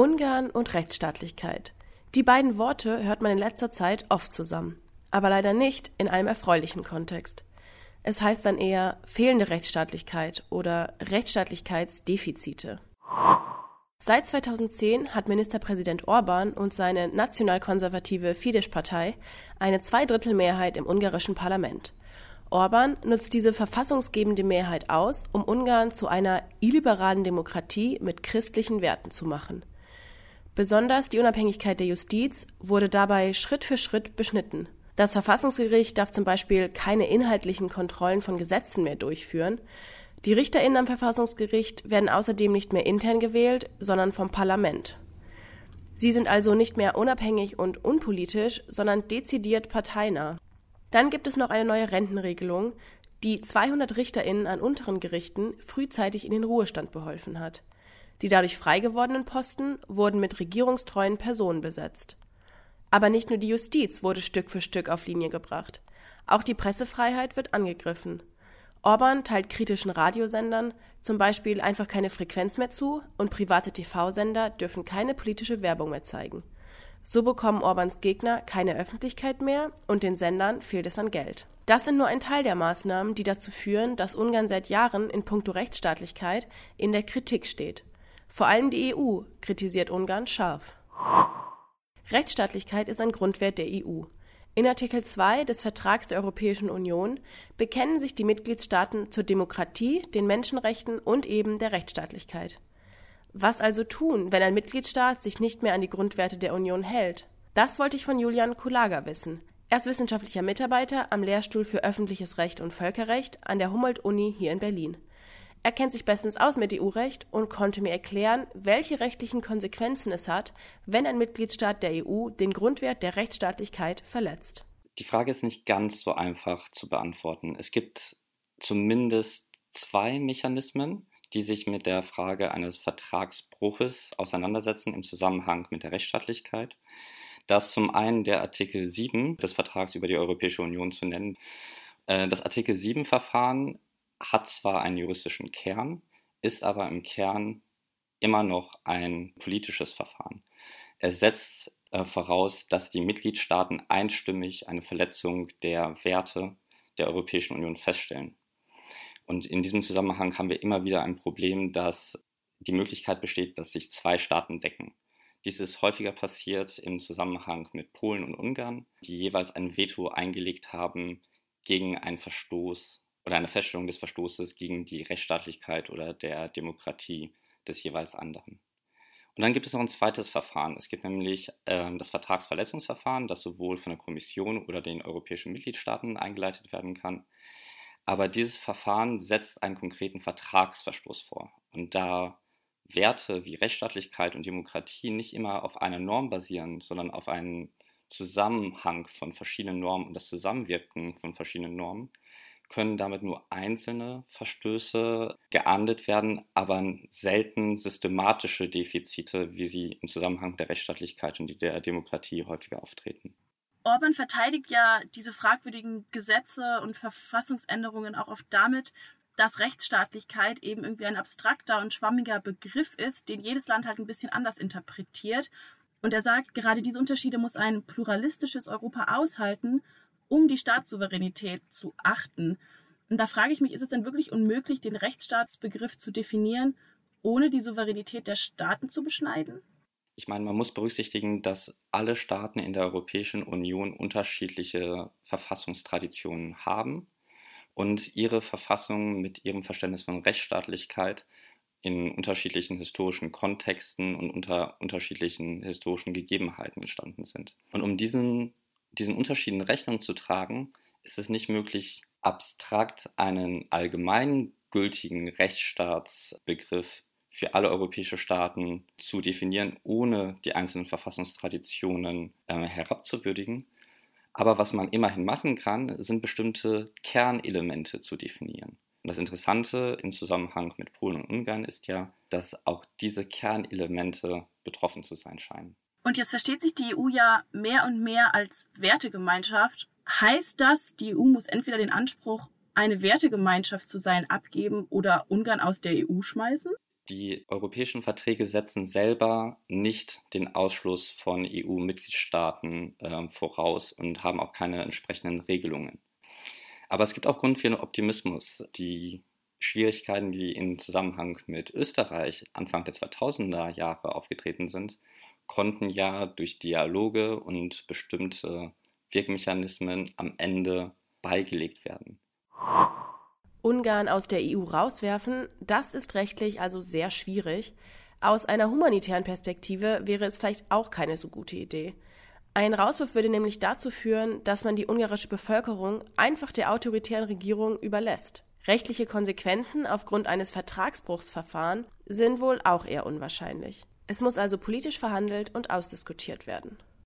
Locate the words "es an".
80.86-81.10